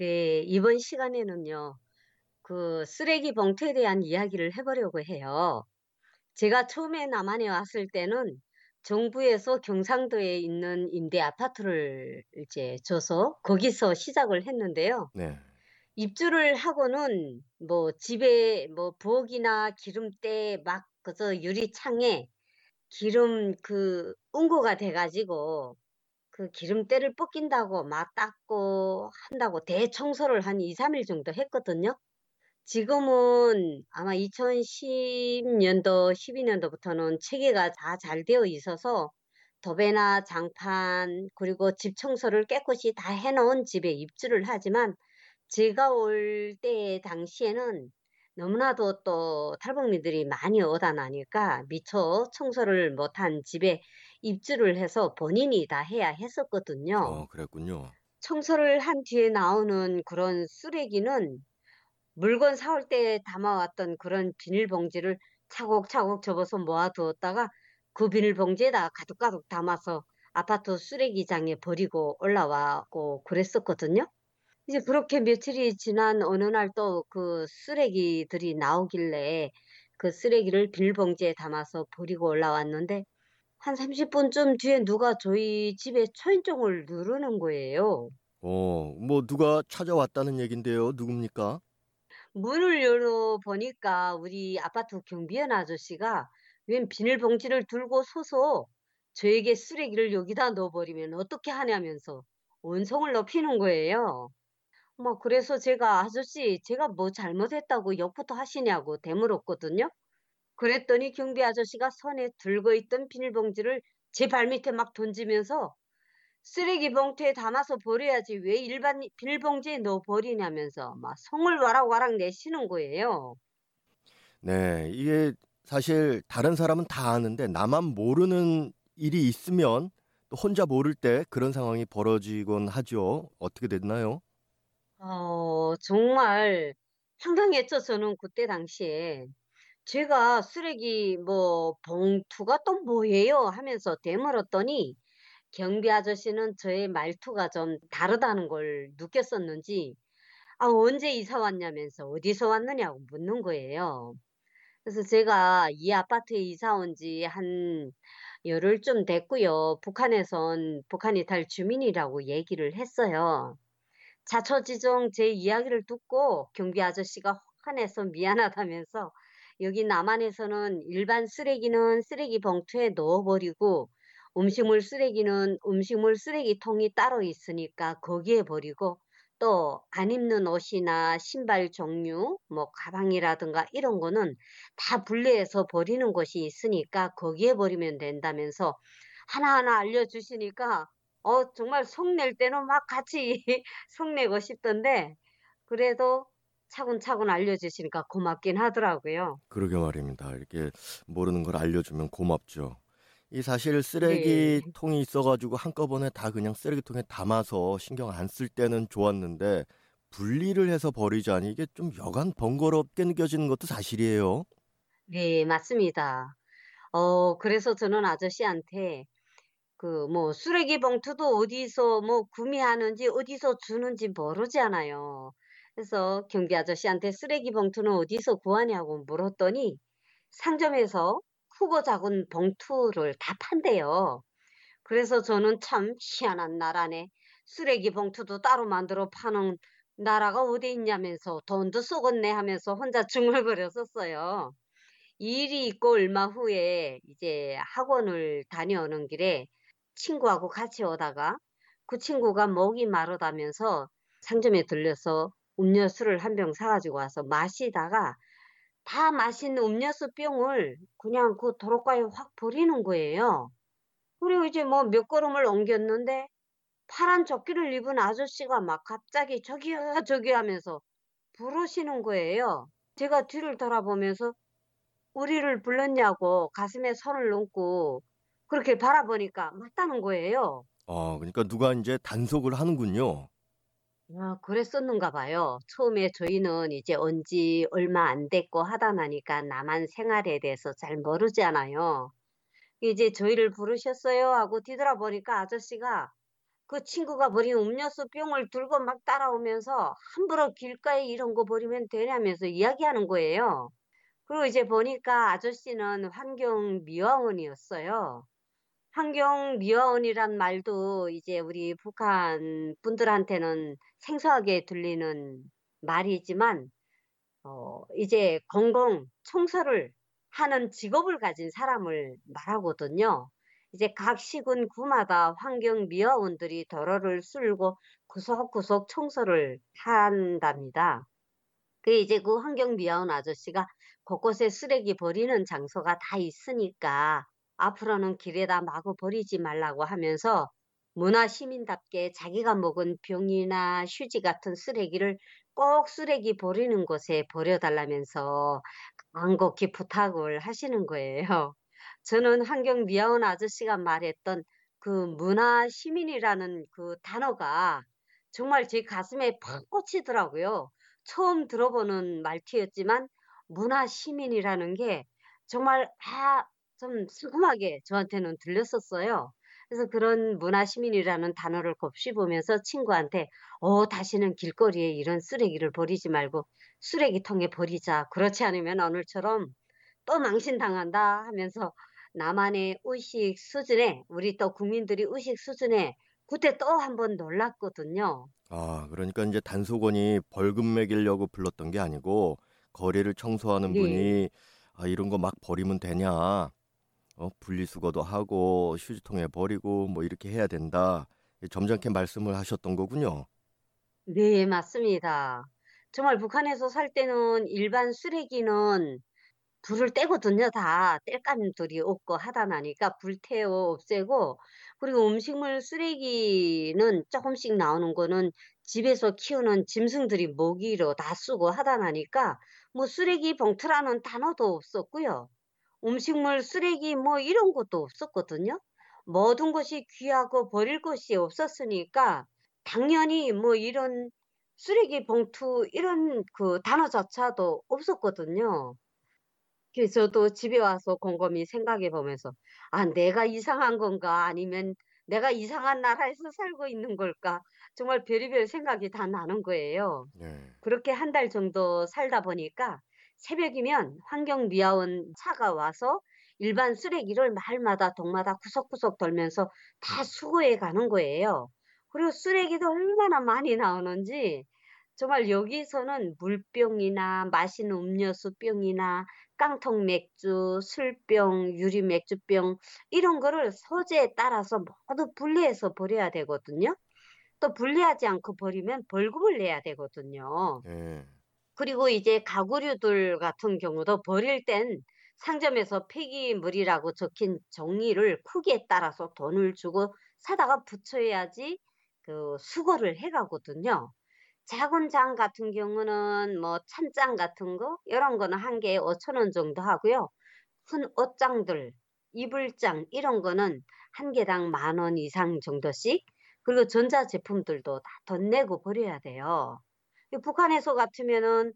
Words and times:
네, 0.00 0.40
이번 0.46 0.78
시간에는요, 0.78 1.78
그 2.42 2.84
쓰레기 2.86 3.34
봉투에 3.34 3.74
대한 3.74 4.02
이야기를 4.02 4.56
해보려고 4.56 5.00
해요. 5.02 5.64
제가 6.36 6.66
처음에 6.68 7.06
남한에 7.06 7.48
왔을 7.48 7.88
때는 7.88 8.40
정부에서 8.82 9.60
경상도에 9.60 10.38
있는 10.38 10.88
임대 10.92 11.20
아파트를 11.20 12.24
이제 12.38 12.76
줘서 12.84 13.38
거기서 13.42 13.94
시작을 13.94 14.44
했는데요. 14.46 15.10
네. 15.12 15.38
입주를 15.96 16.54
하고는 16.56 17.42
뭐 17.58 17.92
집에 17.92 18.68
뭐 18.68 18.92
부엌이나 18.98 19.72
기름때 19.72 20.62
막 20.64 20.86
그저 21.02 21.36
유리창에 21.36 22.28
기름 22.90 23.54
그 23.62 24.14
응고가 24.34 24.76
돼가지고 24.76 25.76
그 26.40 26.50
기름때를 26.52 27.14
뽑긴다고 27.16 27.84
막 27.84 28.14
닦고 28.14 29.10
한다고 29.30 29.60
대청소를 29.64 30.40
한 30.42 30.58
2, 30.60 30.74
3일 30.74 31.04
정도 31.04 31.32
했거든요. 31.34 31.96
지금은 32.64 33.84
아마 33.90 34.14
2010년도, 34.14 36.14
12년도부터는 36.14 37.18
체계가 37.20 37.72
다 37.72 37.96
잘 37.98 38.24
되어 38.24 38.44
있어서 38.46 39.10
도배나 39.62 40.24
장판, 40.24 41.28
그리고 41.34 41.72
집 41.76 41.96
청소를 41.96 42.44
깨끗이 42.46 42.92
다 42.96 43.12
해놓은 43.12 43.64
집에 43.66 43.90
입주를 43.92 44.44
하지만 44.48 44.94
제가 45.48 45.92
올 45.92 46.54
때 46.62 47.00
당시에는 47.04 47.90
너무나도 48.40 49.02
또 49.02 49.54
탈북민들이 49.60 50.24
많이 50.24 50.62
오다 50.62 50.92
나니까 50.92 51.64
미처 51.68 52.24
청소를 52.32 52.94
못한 52.94 53.42
집에 53.44 53.82
입주를 54.22 54.78
해서 54.78 55.14
본인이 55.14 55.66
다 55.66 55.80
해야 55.80 56.08
했었거든요. 56.08 56.96
어, 56.96 57.26
그랬군요. 57.28 57.92
청소를 58.20 58.78
한 58.78 59.02
뒤에 59.04 59.28
나오는 59.28 60.02
그런 60.06 60.46
쓰레기는 60.46 61.36
물건 62.14 62.56
사올 62.56 62.88
때 62.88 63.20
담아왔던 63.26 63.98
그런 63.98 64.32
비닐봉지를 64.38 65.18
차곡차곡 65.50 66.22
접어서 66.22 66.56
모아두었다가 66.56 67.50
그 67.92 68.08
비닐봉지에다 68.08 68.88
가득가득 68.90 69.46
담아서 69.50 70.02
아파트 70.32 70.78
쓰레기장에 70.78 71.56
버리고 71.56 72.16
올라와고 72.20 73.22
그랬었거든요. 73.24 74.10
이제 74.70 74.80
그렇게 74.80 75.20
며칠이 75.20 75.76
지난 75.76 76.22
어느 76.22 76.44
날 76.44 76.70
또 76.72 77.04
그 77.10 77.44
쓰레기들이 77.48 78.54
나오길래 78.54 79.50
그 79.98 80.10
쓰레기를 80.12 80.70
비닐봉지에 80.70 81.34
담아서 81.34 81.86
버리고 81.96 82.28
올라왔는데 82.28 83.04
한 83.58 83.74
30분쯤 83.76 84.58
뒤에 84.60 84.84
누가 84.84 85.14
저희 85.20 85.76
집에 85.76 86.06
초인종을 86.14 86.86
누르는 86.88 87.38
거예요. 87.38 88.10
어, 88.42 88.84
뭐 88.98 89.26
누가 89.26 89.62
찾아왔다는 89.68 90.38
얘긴데요. 90.40 90.92
누굽니까? 90.94 91.60
문을 92.32 92.82
열어 92.82 93.38
보니까 93.38 94.14
우리 94.16 94.58
아파트 94.60 95.00
경비원 95.06 95.52
아저씨가 95.52 96.28
웬 96.66 96.88
비닐봉지를 96.88 97.64
들고 97.68 98.02
서서 98.02 98.66
저에게 99.14 99.54
쓰레기를 99.54 100.12
여기다 100.12 100.50
넣어버리면 100.50 101.14
어떻게 101.14 101.50
하냐면서 101.50 102.22
원성을 102.62 103.12
높이는 103.12 103.58
거예요. 103.58 104.30
뭐 105.00 105.18
그래서 105.18 105.58
제가 105.58 106.00
아저씨 106.00 106.60
제가 106.64 106.88
뭐 106.88 107.10
잘못했다고 107.10 107.98
욕부터 107.98 108.34
하시냐고 108.34 108.98
대물었거든요. 108.98 109.88
그랬더니 110.56 111.12
경비 111.12 111.44
아저씨가 111.44 111.90
손에 111.90 112.30
들고 112.38 112.74
있던 112.74 113.08
비닐봉지를 113.08 113.82
제 114.12 114.28
발밑에 114.28 114.72
막 114.72 114.94
던지면서 114.94 115.74
쓰레기 116.42 116.92
봉투에 116.92 117.32
담아서 117.34 117.78
버려야지 117.84 118.38
왜 118.38 118.56
일반 118.56 119.00
비닐봉지에 119.16 119.78
넣어 119.78 120.02
버리냐면서 120.02 120.94
막 120.96 121.16
성을 121.18 121.56
와락와락 121.58 122.16
내시는 122.16 122.68
거예요. 122.68 123.36
네, 124.40 124.90
이게 124.92 125.32
사실 125.64 126.22
다른 126.28 126.56
사람은 126.56 126.86
다 126.88 127.10
아는데 127.12 127.46
나만 127.46 127.84
모르는 127.94 128.72
일이 128.96 129.28
있으면 129.28 129.90
또 130.28 130.36
혼자 130.36 130.66
모를 130.66 130.94
때 130.94 131.24
그런 131.30 131.52
상황이 131.52 131.84
벌어지곤 131.84 132.68
하죠. 132.68 133.30
어떻게 133.38 133.68
됐나요? 133.68 134.20
어, 135.02 135.74
정말 135.80 136.74
황당했죠, 137.20 137.80
저는 137.80 138.16
그때 138.18 138.46
당시에. 138.46 139.26
제가 139.86 140.42
쓰레기 140.42 141.16
뭐 141.18 141.76
봉투가 141.84 142.60
또 142.66 142.80
뭐예요 142.82 143.38
하면서 143.46 143.96
되물었더니 143.96 144.96
경비 145.52 145.90
아저씨는 145.90 146.56
저의 146.58 146.88
말투가 146.88 147.48
좀 147.50 147.78
다르다는 147.90 148.48
걸 148.48 148.90
느꼈었는지 148.98 149.96
아, 150.58 150.66
언제 150.68 151.12
이사 151.12 151.38
왔냐면서 151.40 152.06
어디서 152.08 152.48
왔느냐고 152.48 153.00
묻는 153.10 153.42
거예요. 153.42 154.14
그래서 154.84 155.02
제가 155.08 155.70
이 155.72 155.92
아파트에 155.92 156.38
이사 156.38 156.74
온 156.76 156.94
지 156.96 157.24
한 157.26 157.92
열흘쯤 158.46 159.04
됐고요. 159.06 159.80
북한에선 159.82 160.82
북한이 160.88 161.26
달 161.26 161.46
주민이라고 161.48 162.24
얘기를 162.28 162.74
했어요. 162.74 163.58
자초지종 164.30 165.10
제 165.12 165.28
이야기를 165.28 165.84
듣고 165.86 166.50
경비 166.54 166.80
아저씨가 166.80 167.42
화내서 167.64 168.04
미안하다면서 168.04 169.12
여기 169.60 169.82
남한에서는 169.84 170.82
일반 170.88 171.26
쓰레기는 171.26 172.00
쓰레기 172.02 172.40
봉투에 172.40 172.90
넣어버리고 172.90 173.90
음식물 174.36 174.82
쓰레기는 174.82 175.58
음식물 175.66 176.16
쓰레기통이 176.16 176.94
따로 176.94 177.22
있으니까 177.22 177.94
거기에 178.00 178.42
버리고 178.44 179.00
또 179.40 179.82
안 179.90 180.10
입는 180.12 180.46
옷이나 180.46 181.18
신발 181.18 181.70
종류, 181.72 182.38
뭐 182.48 182.70
가방이라든가 182.70 183.66
이런 183.72 183.98
거는 183.98 184.36
다 184.76 185.02
분리해서 185.04 185.66
버리는 185.66 186.12
곳이 186.12 186.38
있으니까 186.44 187.10
거기에 187.16 187.54
버리면 187.54 187.98
된다면서 187.98 188.76
하나하나 189.28 189.78
알려주시니까 189.80 190.88
어 191.22 191.52
정말 191.54 191.84
속낼 191.84 192.34
때는 192.36 192.66
막 192.66 192.86
같이 192.86 193.44
속내고 193.90 194.40
싶던데 194.40 195.16
그래도 195.66 196.26
차근차근 196.70 197.30
알려주시니까 197.30 198.04
고맙긴 198.08 198.56
하더라고요. 198.58 199.40
그러게 199.48 199.76
말입니다. 199.76 200.32
이렇게 200.36 200.70
모르는 201.06 201.42
걸 201.42 201.56
알려주면 201.56 202.08
고맙죠. 202.10 202.80
이 203.30 203.42
사실 203.42 203.82
네. 204.00 204.60
쓰레기통이 204.62 205.00
있어가지고 205.02 205.56
한꺼번에 205.56 206.10
다 206.10 206.30
그냥 206.30 206.54
쓰레기통에 206.54 207.02
담아서 207.08 207.78
신경 207.78 208.10
안 208.10 208.28
쓸 208.28 208.48
때는 208.48 208.88
좋았는데 208.88 209.64
분리를 210.10 210.68
해서 210.70 210.90
버리자니 210.90 211.50
이게 211.52 211.66
좀 211.74 211.92
여간 211.98 212.32
번거롭게 212.32 213.04
느껴지는 213.04 213.48
것도 213.48 213.66
사실이에요. 213.66 214.44
네, 215.06 215.44
맞습니다. 215.44 216.36
어, 216.92 217.38
그래서 217.38 217.74
저는 217.74 218.04
아저씨한테 218.06 219.06
그 219.80 220.06
뭐 220.08 220.32
쓰레기 220.34 220.78
봉투도 220.78 221.38
어디서 221.38 222.02
뭐 222.02 222.24
구매하는지 222.24 223.08
어디서 223.08 223.56
주는지 223.66 224.08
모르잖아요. 224.08 225.32
그래서 225.74 226.26
경비 226.30 226.54
아저씨한테 226.54 227.12
쓰레기 227.12 227.50
봉투는 227.50 227.90
어디서 227.92 228.36
구하냐고 228.36 229.04
물었더니 229.06 229.78
상점에서 230.30 231.20
크고 231.58 231.82
작은 231.82 232.26
봉투를 232.30 233.14
다 233.20 233.34
판대요. 233.40 234.22
그래서 234.84 235.22
저는 235.22 235.60
참 235.62 235.94
희한한 236.00 236.58
나라네. 236.58 237.08
쓰레기 237.46 237.90
봉투도 237.90 238.40
따로 238.42 238.66
만들어 238.66 239.08
파는 239.10 239.58
나라가 239.96 240.42
어디 240.42 240.72
있냐면서 240.72 241.40
돈도 241.46 241.82
쏘겠네 241.82 242.30
하면서 242.30 242.74
혼자 242.74 243.04
중얼거렸었어요. 243.06 244.52
이 245.18 245.42
일이 245.44 245.66
있고 245.68 245.92
얼마 245.92 246.26
후에 246.26 247.00
이제 247.08 247.56
학원을 247.74 248.44
다녀오는 248.50 249.06
길에 249.08 249.46
친구하고 250.02 250.48
같이 250.48 250.84
오다가 250.84 251.36
그 251.86 251.98
친구가 251.98 252.46
목이 252.48 252.86
마르다면서 252.86 253.88
상점에 254.22 254.64
들려서 254.66 255.32
음료수를 255.58 256.18
한 256.18 256.36
병 256.36 256.52
사가지고 256.54 256.96
와서 256.96 257.22
마시다가 257.24 258.16
다 258.84 259.10
마신 259.12 259.56
음료수 259.58 260.10
병을 260.16 260.76
그냥 260.98 261.36
그 261.38 261.54
도로가에 261.58 262.02
확 262.12 262.32
버리는 262.36 262.82
거예요. 262.82 263.50
그리고 264.20 264.44
이제 264.46 264.64
뭐 264.64 264.84
몇 264.84 265.08
걸음을 265.08 265.44
옮겼는데 265.46 266.28
파란 266.88 267.26
조끼를 267.26 267.72
입은 267.74 267.98
아저씨가 267.98 268.60
막 268.62 268.84
갑자기 268.84 269.42
저기요, 269.42 269.78
저기 270.08 270.32
하면서 270.32 270.80
부르시는 271.38 272.02
거예요. 272.02 272.68
제가 272.96 273.26
뒤를 273.28 273.56
돌아보면서 273.58 274.34
우리를 275.14 275.62
불렀냐고 275.62 276.50
가슴에 276.50 276.94
손을 276.94 277.32
얹고 277.32 278.02
그렇게 278.50 278.76
바라보니까 278.76 279.52
맞다는 279.52 280.02
거예요. 280.02 280.64
어, 280.86 281.18
그러니까 281.18 281.44
누가 281.44 281.72
이제 281.72 281.98
단속을 282.02 282.54
하는군요. 282.54 283.28
아, 284.18 284.38
그랬었는가 284.42 285.12
봐요. 285.12 285.58
처음에 285.68 286.10
저희는 286.12 286.72
이제 286.72 286.96
온지 286.96 287.66
얼마 287.70 288.08
안 288.08 288.28
됐고 288.28 288.62
하다 288.62 288.92
나니까 288.92 289.42
남한 289.42 289.86
생활에 289.86 290.40
대해서 290.40 290.72
잘 290.72 290.96
모르잖아요. 290.98 292.12
이제 292.82 293.12
저희를 293.12 293.50
부르셨어요 293.52 294.28
하고 294.32 294.60
뒤돌아보니까 294.62 295.40
아저씨가 295.40 296.12
그 296.66 296.82
친구가 296.84 297.30
버린 297.30 297.56
음료수 297.58 298.08
병을 298.12 298.50
들고 298.50 298.80
막 298.80 299.04
따라오면서 299.06 299.96
함부로 300.16 300.52
길가에 300.54 301.06
이런 301.06 301.34
거 301.34 301.44
버리면 301.44 301.88
되냐면서 301.90 302.46
이야기하는 302.46 303.06
거예요. 303.08 303.70
그리고 304.26 304.46
이제 304.46 304.66
보니까 304.66 305.32
아저씨는 305.32 306.06
환경미화원이었어요. 306.06 308.24
환경 308.92 309.58
미화원이란 309.58 310.36
말도 310.36 311.10
이제 311.10 311.38
우리 311.40 311.74
북한 311.74 312.74
분들한테는 312.82 313.76
생소하게 313.98 314.64
들리는 314.64 315.42
말이지만, 315.82 316.70
어, 317.44 317.82
이제 317.96 318.40
공공 318.52 319.06
청소를 319.24 319.92
하는 320.30 320.70
직업을 320.70 321.18
가진 321.20 321.50
사람을 321.50 322.16
말하거든요. 322.26 323.30
이제 323.72 323.92
각 323.96 324.18
시군 324.20 324.68
구마다 324.68 325.34
환경 325.38 325.88
미화원들이 325.88 326.66
도로를 326.68 327.22
쓸고 327.22 327.78
구석구석 328.08 328.88
청소를 328.88 329.60
한답니다. 329.84 331.08
그 331.82 331.92
이제 331.92 332.20
그 332.22 332.38
환경 332.38 332.76
미화원 332.76 333.10
아저씨가 333.10 333.66
곳곳에 334.04 334.48
쓰레기 334.50 334.94
버리는 334.94 335.44
장소가 335.44 335.98
다 335.98 336.16
있으니까 336.18 337.26
앞으로는 337.60 338.16
길에다 338.18 338.62
마구 338.62 338.94
버리지 338.96 339.38
말라고 339.38 339.84
하면서 339.84 340.48
문화 340.94 341.28
시민답게 341.28 342.12
자기가 342.12 342.54
먹은 342.56 342.98
병이나 343.02 343.84
휴지 343.86 344.20
같은 344.22 344.54
쓰레기를 344.54 345.18
꼭 345.54 345.88
쓰레기 345.88 346.36
버리는 346.36 346.84
곳에 346.86 347.24
버려달라면서 347.32 348.62
간곡히 349.12 349.72
부탁을 349.72 350.38
하시는 350.40 350.86
거예요. 350.86 351.54
저는 352.04 352.44
환경 352.46 352.86
미화원 352.86 353.24
아저씨가 353.24 353.76
말했던 353.78 354.44
그 354.78 354.88
문화 354.90 355.68
시민이라는 355.68 356.66
그 356.70 356.96
단어가 357.02 357.82
정말 358.32 358.68
제 358.68 358.82
가슴에 358.82 359.38
팍 359.40 359.68
꽂히더라고요. 359.70 360.70
처음 361.04 361.46
들어보는 361.48 362.22
말투였지만 362.22 363.08
문화 363.48 363.86
시민이라는 363.86 364.74
게 364.74 365.04
정말 365.46 365.90
아, 366.06 366.44
좀 366.80 367.06
슬금하게 367.08 367.80
저한테는 367.84 368.36
들렸었어요. 368.40 369.32
그래서 369.68 369.86
그런 369.88 370.38
문화 370.38 370.64
시민이라는 370.64 371.34
단어를 371.34 371.74
곱씹으면서 371.74 372.62
친구한테 372.62 373.28
어, 373.60 373.86
다시는 373.88 374.34
길거리에 374.36 374.90
이런 374.92 375.20
쓰레기를 375.20 375.70
버리지 375.72 376.08
말고 376.08 376.46
쓰레기통에 376.80 377.50
버리자. 377.50 378.06
그렇지 378.10 378.44
않으면 378.44 378.80
오늘처럼 378.80 379.48
또 380.06 380.18
망신당한다 380.18 381.24
하면서 381.26 381.72
나만의 382.14 382.78
의식 382.84 383.38
수준에 383.38 384.02
우리 384.08 384.36
또 384.36 384.52
국민들이 384.54 385.04
의식 385.08 385.38
수준에 385.38 385.94
그때 386.26 386.56
또 386.58 386.66
한 386.80 386.96
번 386.96 387.16
놀랐거든요. 387.16 388.28
아, 388.48 388.88
그러니까 388.90 389.24
이제 389.24 389.40
단속원이 389.40 390.20
벌금 390.30 390.74
매기려고 390.74 391.26
불렀던 391.28 391.70
게 391.70 391.78
아니고 391.78 392.36
거리를 392.72 393.12
청소하는 393.14 393.74
네. 393.74 393.78
분이 393.78 394.28
아, 394.74 394.86
이런 394.86 395.08
거 395.08 395.18
막 395.18 395.34
버리면 395.42 395.78
되냐? 395.80 396.50
어, 397.20 397.30
분리수거도 397.40 398.02
하고 398.02 398.76
휴지통에 398.78 399.26
버리고 399.28 399.86
뭐 399.88 400.02
이렇게 400.04 400.30
해야 400.30 400.46
된다. 400.46 401.06
점잖게 401.50 401.90
말씀을 401.90 402.34
하셨던 402.36 402.76
거군요. 402.76 403.26
네, 404.06 404.44
맞습니다. 404.46 405.44
정말 405.92 406.18
북한에서 406.18 406.68
살 406.68 406.92
때는 406.92 407.46
일반 407.48 407.92
쓰레기는 407.92 408.98
불을 409.62 409.90
떼거든요. 409.90 410.50
다 410.52 410.98
땔감들이 411.06 411.80
없고 411.80 412.16
하다 412.16 412.46
나니까 412.46 412.96
불 413.00 413.16
태워 413.22 413.72
없애고 413.72 414.38
그리고 414.80 415.08
음식물 415.08 415.60
쓰레기는 415.62 417.04
조금씩 417.10 417.56
나오는 417.56 417.94
거는 417.94 418.32
집에서 418.64 419.12
키우는 419.16 419.66
짐승들이 419.66 420.34
먹이로 420.36 420.94
다 420.94 421.14
쓰고 421.14 421.50
하다 421.50 421.78
나니까 421.78 422.38
뭐 422.74 422.86
쓰레기 422.86 423.36
봉투라는 423.36 424.02
단어도 424.02 424.54
없었고요. 424.56 425.30
음식물 425.84 426.42
쓰레기 426.42 426.96
뭐 426.96 427.18
이런 427.20 427.52
것도 427.52 427.78
없었거든요. 427.82 428.60
모든 429.06 429.52
것이 429.52 429.86
귀하고 429.98 430.50
버릴 430.50 430.80
것이 430.82 431.16
없었으니까 431.16 432.26
당연히 432.64 433.32
뭐 433.32 433.54
이런 433.56 434.10
쓰레기 434.56 435.04
봉투 435.06 435.66
이런 435.72 436.22
그 436.34 436.60
단어 436.62 436.88
자체도 436.88 437.62
없었거든요. 437.68 438.74
그래서 439.74 440.00
저도 440.06 440.30
집에 440.30 440.58
와서 440.58 440.96
곰곰이 440.96 441.46
생각해 441.46 441.90
보면서 441.90 442.32
'아 442.72 442.86
내가 442.86 443.24
이상한 443.24 443.78
건가? 443.78 444.26
아니면 444.26 444.74
내가 445.06 445.30
이상한 445.30 445.80
나라에서 445.80 446.30
살고 446.36 446.66
있는 446.68 446.96
걸까?' 446.96 447.42
정말 447.76 448.04
별의별 448.04 448.46
생각이 448.48 448.90
다 448.90 449.06
나는 449.06 449.42
거예요. 449.42 450.06
네. 450.12 450.60
그렇게 450.60 450.92
한 450.92 451.12
달 451.12 451.28
정도 451.30 451.86
살다 451.86 452.22
보니까 452.22 452.80
새벽이면 453.20 453.98
환경미화원 454.06 455.12
차가 455.18 455.52
와서 455.52 456.00
일반 456.38 456.74
쓰레기를 456.74 457.32
마을마다 457.32 457.94
동마다 457.94 458.36
구석구석 458.36 458.98
돌면서 458.98 459.50
다 459.80 460.02
수거해 460.04 460.56
가는 460.58 460.88
거예요. 460.88 461.50
그리고 461.90 462.10
쓰레기도 462.10 462.70
얼마나 462.70 463.20
많이 463.20 463.56
나오는지 463.56 464.44
정말 464.96 465.30
여기서는 465.30 466.16
물병이나 466.18 467.26
마시는 467.30 467.74
음료수 467.74 468.32
병이나 468.38 469.06
깡통 469.36 469.86
맥주, 469.86 470.60
술병, 470.62 471.52
유리 471.58 471.82
맥주병 471.82 472.58
이런 472.90 473.20
거를 473.20 473.50
소재에 473.52 474.12
따라서 474.16 474.62
모두 474.88 475.12
분리해서 475.14 475.72
버려야 475.72 476.10
되거든요. 476.10 476.76
또 477.40 477.54
분리하지 477.54 478.06
않고 478.06 478.36
버리면 478.36 478.84
벌금을 478.88 479.38
내야 479.38 479.60
되거든요. 479.62 480.64
네. 480.64 481.06
그리고 481.60 481.88
이제 481.90 482.22
가구류들 482.24 483.18
같은 483.20 483.58
경우도 483.58 484.02
버릴 484.02 484.44
땐 484.46 484.80
상점에서 485.18 485.86
폐기물이라고 485.88 486.92
적힌 486.94 487.38
종이를 487.50 488.22
크기에 488.24 488.66
따라서 488.68 489.10
돈을 489.16 489.54
주고 489.54 489.94
사다가 490.18 490.64
붙여야지 490.64 491.58
그 492.04 492.36
수거를 492.40 492.98
해 492.98 493.10
가거든요. 493.10 493.92
작은 494.46 494.90
장 494.90 495.14
같은 495.14 495.52
경우는 495.52 496.40
뭐 496.40 496.60
찬장 496.66 497.16
같은 497.16 497.56
거 497.56 497.78
이런 497.86 498.18
거는 498.18 498.38
한 498.38 498.60
개에 498.60 498.78
5천 498.78 499.16
원 499.16 499.30
정도 499.32 499.62
하고요. 499.62 500.10
큰 500.70 500.88
옷장들, 500.96 501.72
이불장 502.14 502.86
이런 502.90 503.22
거는 503.22 503.62
한 503.92 504.12
개당 504.12 504.50
만 504.50 504.78
원 504.78 504.98
이상 504.98 505.40
정도씩 505.40 506.04
그리고 506.42 506.66
전자제품들도 506.66 507.80
다 507.80 507.90
돈 508.06 508.30
내고 508.30 508.62
버려야 508.62 508.98
돼요. 509.00 509.60
이 510.12 510.18
북한에서 510.18 510.74
같으면은 510.74 511.52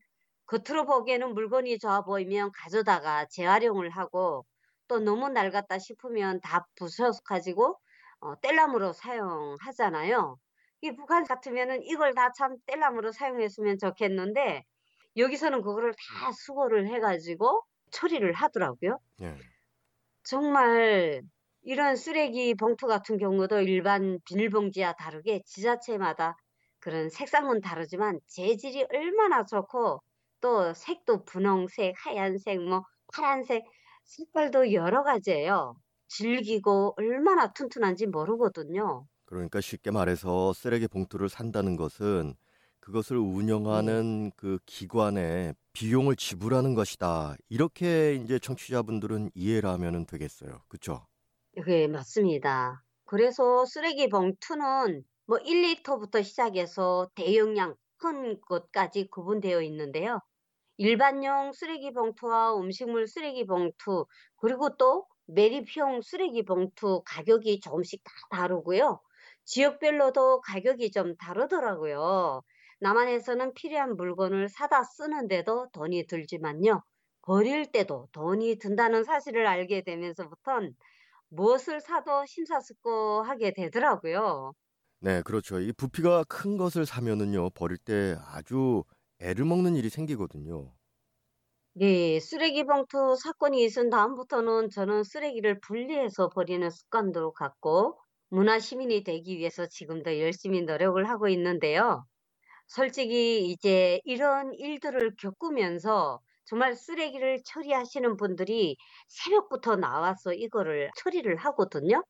겉으로 0.46 0.84
보기에는 0.86 1.34
물건이 1.34 1.78
좋아 1.78 2.02
보이면 2.02 2.50
가져다가 2.52 3.26
재활용을 3.26 3.90
하고 3.90 4.44
또 4.88 4.98
너무 5.00 5.28
낡았다 5.30 5.78
싶으면 5.78 6.40
다 6.40 6.66
부숴서 6.76 7.22
가지고 7.24 7.78
어, 8.20 8.38
뗄감으로 8.40 8.92
사용하잖아요. 8.92 10.36
이 10.82 10.92
북한 10.96 11.24
같으면은 11.24 11.82
이걸 11.84 12.14
다 12.14 12.30
참 12.36 12.56
뗄감으로 12.66 13.12
사용했으면 13.12 13.78
좋겠는데 13.78 14.64
여기서는 15.16 15.62
그거를 15.62 15.92
다 15.92 16.32
수거를 16.32 16.88
해가지고 16.88 17.62
처리를 17.90 18.32
하더라고요. 18.34 18.98
네. 19.16 19.38
정말 20.24 21.22
이런 21.62 21.96
쓰레기 21.96 22.54
봉투 22.54 22.86
같은 22.86 23.16
경우도 23.18 23.60
일반 23.60 24.18
비닐봉지와 24.26 24.94
다르게 24.94 25.42
지자체마다 25.46 26.36
그런 26.84 27.08
색상은 27.10 27.60
다르지만 27.60 28.20
재질이 28.28 28.86
얼마나 28.92 29.44
좋고 29.44 30.02
또 30.40 30.74
색도 30.74 31.24
분홍색, 31.24 31.94
하얀색, 31.98 32.60
뭐 32.62 32.82
파란색 33.14 33.64
색깔도 34.04 34.72
여러 34.74 35.02
가지예요. 35.02 35.74
질기고 36.08 36.94
얼마나 36.98 37.52
튼튼한지 37.52 38.06
모르거든요. 38.06 39.06
그러니까 39.26 39.60
쉽게 39.60 39.90
말해서 39.90 40.52
쓰레기 40.52 40.86
봉투를 40.88 41.28
산다는 41.28 41.76
것은 41.76 42.34
그것을 42.80 43.16
네. 43.68 43.94
운영하는 43.96 44.30
그 44.36 44.58
기관에 44.66 45.54
비용을 45.72 46.16
지불하는 46.16 46.74
것이다. 46.74 47.34
이렇게 47.48 48.14
이제 48.14 48.38
청취자분들은 48.38 49.30
이해를 49.34 49.68
하면은 49.70 50.04
되겠어요. 50.04 50.62
그쵸? 50.68 51.06
네, 51.66 51.86
맞습니다. 51.88 52.84
그래서 53.04 53.64
쓰레기 53.66 54.08
봉투는 54.08 55.04
뭐 55.26 55.38
1리터부터 55.38 56.22
시작해서 56.22 57.10
대용량 57.14 57.76
큰 57.98 58.40
것까지 58.42 59.08
구분되어 59.08 59.62
있는데요. 59.62 60.20
일반용 60.76 61.52
쓰레기 61.52 61.92
봉투와 61.92 62.56
음식물 62.56 63.06
쓰레기 63.08 63.46
봉투, 63.46 64.06
그리고 64.36 64.76
또 64.76 65.06
매립형 65.26 66.02
쓰레기 66.02 66.44
봉투 66.44 67.02
가격이 67.06 67.60
조금씩 67.60 68.02
다 68.04 68.12
다르고요. 68.30 69.00
지역별로도 69.44 70.40
가격이 70.42 70.90
좀 70.92 71.16
다르더라고요. 71.16 72.42
남한에서는 72.80 73.54
필요한 73.54 73.96
물건을 73.96 74.48
사다 74.48 74.84
쓰는데도 74.84 75.68
돈이 75.72 76.06
들지만요. 76.06 76.82
버릴 77.22 77.72
때도 77.72 78.08
돈이 78.12 78.56
든다는 78.58 79.04
사실을 79.04 79.46
알게 79.46 79.82
되면서부턴 79.82 80.74
무엇을 81.30 81.80
사도 81.80 82.26
심사숙고하게 82.26 83.52
되더라고요. 83.54 84.54
네, 85.04 85.20
그렇죠. 85.22 85.60
이 85.60 85.70
부피가 85.72 86.24
큰 86.24 86.56
것을 86.56 86.86
사면은요, 86.86 87.50
버릴 87.50 87.76
때 87.76 88.16
아주 88.24 88.84
애를 89.20 89.44
먹는 89.44 89.76
일이 89.76 89.90
생기거든요. 89.90 90.74
네, 91.76 92.20
쓰레기 92.20 92.64
봉투 92.64 93.16
사건이 93.16 93.62
있은 93.64 93.90
다음부터는 93.90 94.70
저는 94.70 95.02
쓰레기를 95.04 95.60
분리해서 95.60 96.28
버리는 96.28 96.68
습관도 96.70 97.32
갖고 97.32 97.98
문화 98.28 98.58
시민이 98.60 99.02
되기 99.04 99.38
위해서 99.38 99.66
지금도 99.66 100.18
열심히 100.20 100.62
노력을 100.62 101.02
하고 101.08 101.28
있는데요. 101.28 102.04
솔직히 102.68 103.48
이제 103.50 104.00
이런 104.04 104.54
일들을 104.54 105.16
겪으면서 105.20 106.20
정말 106.46 106.76
쓰레기를 106.76 107.42
처리하시는 107.44 108.16
분들이 108.18 108.76
새벽부터 109.08 109.76
나와서 109.76 110.34
이거를 110.34 110.90
처리를 110.98 111.36
하거든요. 111.38 112.04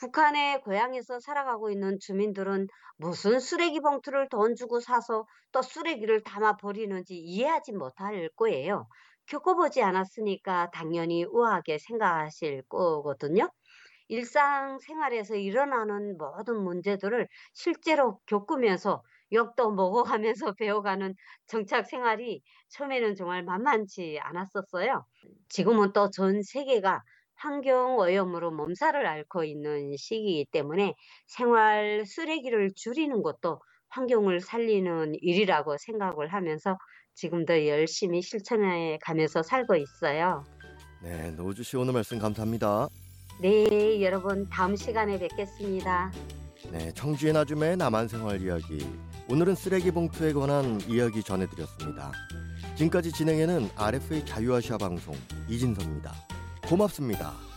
북한의 0.00 0.62
고향에서 0.62 1.20
살아가고 1.20 1.70
있는 1.70 1.98
주민들은 2.00 2.66
무슨 2.96 3.38
쓰레기 3.38 3.80
봉투를 3.80 4.28
돈 4.28 4.54
주고 4.56 4.80
사서 4.80 5.26
또 5.52 5.62
쓰레기를 5.62 6.22
담아 6.22 6.56
버리는지 6.56 7.16
이해하지 7.18 7.72
못할 7.72 8.28
거예요. 8.36 8.88
겪어보지 9.26 9.82
않았으니까 9.82 10.70
당연히 10.72 11.24
우아하게 11.24 11.78
생각하실 11.78 12.62
거거든요. 12.68 13.48
일상생활에서 14.08 15.36
일어나는 15.36 16.16
모든 16.18 16.62
문제들을 16.62 17.28
실제로 17.54 18.20
겪으면서 18.26 19.02
욕도 19.32 19.70
먹어가면서 19.72 20.54
배워가는 20.58 21.14
정착 21.46 21.86
생활이 21.86 22.42
처음에는 22.70 23.14
정말 23.14 23.44
만만치 23.44 24.18
않았었어요. 24.20 25.06
지금은 25.48 25.92
또 25.92 26.10
전 26.10 26.42
세계가 26.42 27.02
환경 27.40 27.96
오염으로 27.96 28.50
몸살을 28.50 29.06
앓고 29.06 29.44
있는 29.44 29.96
시기이기 29.96 30.50
때문에 30.52 30.94
생활 31.26 32.04
쓰레기를 32.06 32.72
줄이는 32.76 33.22
것도 33.22 33.60
환경을 33.88 34.40
살리는 34.40 35.14
일이라고 35.20 35.76
생각을 35.78 36.32
하면서 36.32 36.76
지금도 37.14 37.66
열심히 37.66 38.22
실천해 38.22 38.98
가면서 39.02 39.42
살고 39.42 39.76
있어요. 39.76 40.44
네, 41.02 41.30
노주 41.32 41.62
씨 41.62 41.76
오늘 41.76 41.94
말씀 41.94 42.18
감사합니다. 42.18 42.88
네, 43.40 44.02
여러분 44.02 44.46
다음 44.50 44.76
시간에 44.76 45.18
뵙겠습니다. 45.18 46.12
네, 46.70 46.92
청주의 46.92 47.32
나줌의 47.32 47.78
남한 47.78 48.08
생활 48.08 48.40
이야기. 48.42 48.86
오늘은 49.28 49.54
쓰레기 49.54 49.90
봉투에 49.90 50.34
관한 50.34 50.78
이야기 50.82 51.22
전해드렸습니다. 51.22 52.12
지금까지 52.76 53.12
진행에는 53.12 53.70
RFA 53.76 54.26
자유아시아 54.26 54.76
방송 54.76 55.14
이진섭입니다. 55.48 56.12
고맙습니다. 56.70 57.49